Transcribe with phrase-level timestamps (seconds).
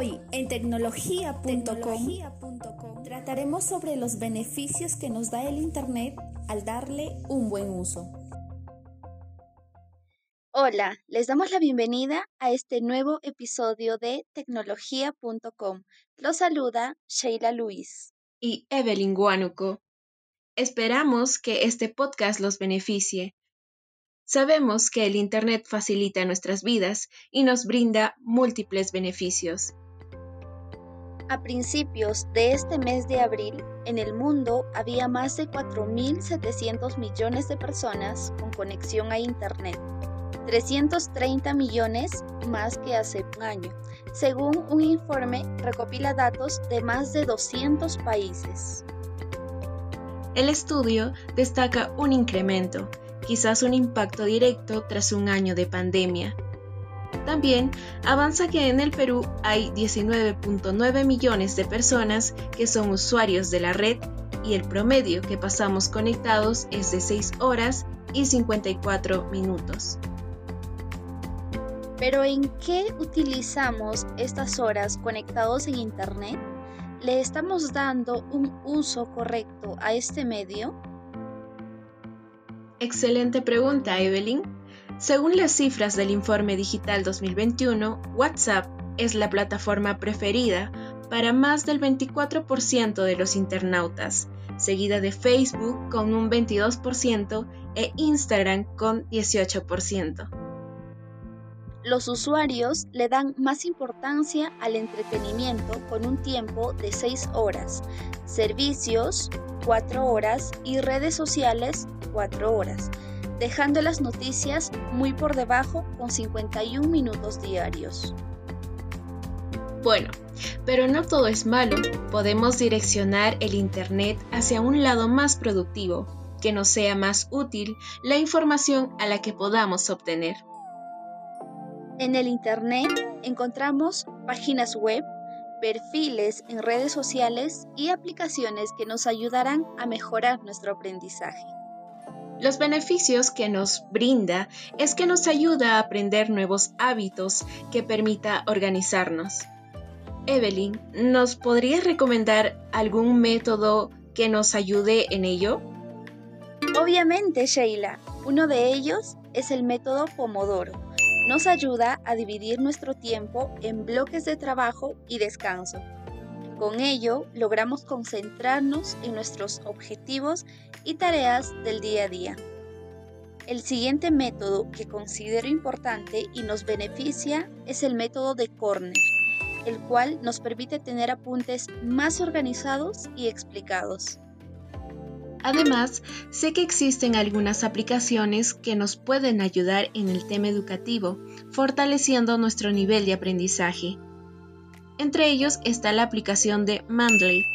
[0.00, 6.16] Hoy en tecnología.com trataremos sobre los beneficios que nos da el Internet
[6.48, 8.10] al darle un buen uso.
[10.52, 15.82] Hola, les damos la bienvenida a este nuevo episodio de tecnología.com.
[16.16, 19.82] Los saluda Sheila Luis y Evelyn Guanuco.
[20.56, 23.34] Esperamos que este podcast los beneficie.
[24.24, 29.74] Sabemos que el Internet facilita nuestras vidas y nos brinda múltiples beneficios.
[31.30, 37.46] A principios de este mes de abril, en el mundo había más de 4.700 millones
[37.46, 39.78] de personas con conexión a Internet,
[40.46, 43.72] 330 millones más que hace un año,
[44.12, 48.84] según un informe recopila datos de más de 200 países.
[50.34, 52.90] El estudio destaca un incremento,
[53.24, 56.34] quizás un impacto directo tras un año de pandemia.
[57.26, 57.70] También
[58.04, 63.72] avanza que en el Perú hay 19.9 millones de personas que son usuarios de la
[63.72, 63.98] red
[64.44, 69.98] y el promedio que pasamos conectados es de 6 horas y 54 minutos.
[71.98, 76.38] Pero ¿en qué utilizamos estas horas conectados en Internet?
[77.02, 80.74] ¿Le estamos dando un uso correcto a este medio?
[82.78, 84.42] Excelente pregunta, Evelyn.
[85.00, 88.66] Según las cifras del Informe Digital 2021, WhatsApp
[88.98, 90.70] es la plataforma preferida
[91.08, 94.28] para más del 24% de los internautas,
[94.58, 100.28] seguida de Facebook con un 22% e Instagram con 18%
[101.82, 107.82] los usuarios le dan más importancia al entretenimiento con un tiempo de 6 horas,
[108.26, 109.30] servicios
[109.64, 112.90] 4 horas y redes sociales 4 horas,
[113.40, 118.14] dejando las noticias muy por debajo con 51 minutos diarios.
[119.82, 120.10] Bueno,
[120.66, 121.76] pero no todo es malo.
[122.10, 126.06] Podemos direccionar el Internet hacia un lado más productivo,
[126.42, 130.36] que nos sea más útil la información a la que podamos obtener.
[131.98, 132.90] En el Internet
[133.22, 135.02] encontramos páginas web,
[135.62, 141.59] perfiles en redes sociales y aplicaciones que nos ayudarán a mejorar nuestro aprendizaje.
[142.40, 148.44] Los beneficios que nos brinda es que nos ayuda a aprender nuevos hábitos que permita
[148.46, 149.46] organizarnos.
[150.26, 155.60] Evelyn, ¿nos podrías recomendar algún método que nos ayude en ello?
[156.80, 157.98] Obviamente, Sheila.
[158.24, 160.90] Uno de ellos es el método Pomodoro
[161.30, 165.78] nos ayuda a dividir nuestro tiempo en bloques de trabajo y descanso.
[166.60, 170.44] Con ello logramos concentrarnos en nuestros objetivos
[170.84, 172.36] y tareas del día a día.
[173.46, 178.92] El siguiente método que considero importante y nos beneficia es el método de Corner,
[179.64, 184.18] el cual nos permite tener apuntes más organizados y explicados.
[185.42, 191.18] Además, sé que existen algunas aplicaciones que nos pueden ayudar en el tema educativo,
[191.52, 193.96] fortaleciendo nuestro nivel de aprendizaje.
[195.00, 197.46] Entre ellos está la aplicación de Mandley,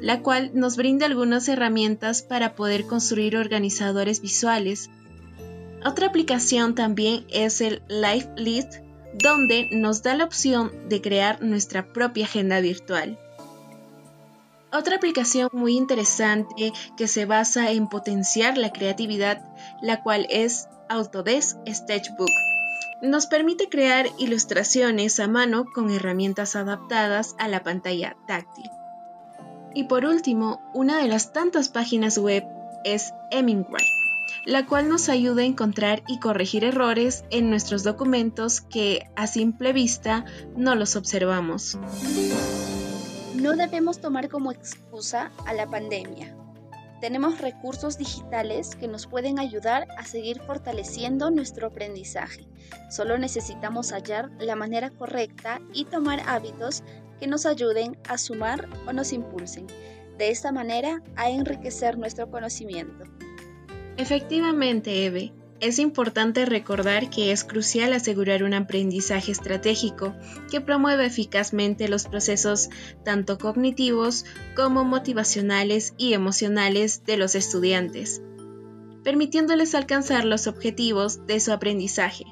[0.00, 4.90] la cual nos brinda algunas herramientas para poder construir organizadores visuales.
[5.84, 8.78] Otra aplicación también es el Life List,
[9.14, 13.16] donde nos da la opción de crear nuestra propia agenda virtual.
[14.72, 19.44] Otra aplicación muy interesante que se basa en potenciar la creatividad,
[19.82, 22.47] la cual es Autodesk Sketchbook.
[23.00, 28.68] Nos permite crear ilustraciones a mano con herramientas adaptadas a la pantalla táctil.
[29.72, 32.44] Y por último, una de las tantas páginas web
[32.84, 33.84] es Hemingway,
[34.46, 39.72] la cual nos ayuda a encontrar y corregir errores en nuestros documentos que a simple
[39.72, 40.24] vista
[40.56, 41.78] no los observamos.
[43.36, 46.37] No debemos tomar como excusa a la pandemia.
[47.00, 52.48] Tenemos recursos digitales que nos pueden ayudar a seguir fortaleciendo nuestro aprendizaje.
[52.90, 56.82] Solo necesitamos hallar la manera correcta y tomar hábitos
[57.20, 59.66] que nos ayuden a sumar o nos impulsen.
[60.18, 63.04] De esta manera, a enriquecer nuestro conocimiento.
[63.96, 65.32] Efectivamente, Eve.
[65.60, 70.14] Es importante recordar que es crucial asegurar un aprendizaje estratégico
[70.52, 72.68] que promueva eficazmente los procesos
[73.04, 74.24] tanto cognitivos
[74.54, 78.22] como motivacionales y emocionales de los estudiantes,
[79.02, 82.24] permitiéndoles alcanzar los objetivos de su aprendizaje.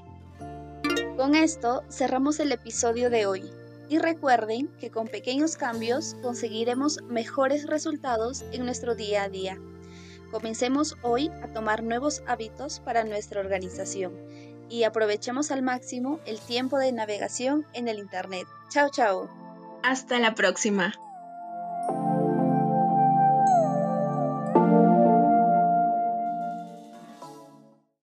[1.16, 3.42] Con esto cerramos el episodio de hoy
[3.88, 9.58] y recuerden que con pequeños cambios conseguiremos mejores resultados en nuestro día a día.
[10.36, 14.12] Comencemos hoy a tomar nuevos hábitos para nuestra organización
[14.68, 18.46] y aprovechemos al máximo el tiempo de navegación en el Internet.
[18.68, 19.30] Chao, chao.
[19.82, 20.92] Hasta la próxima.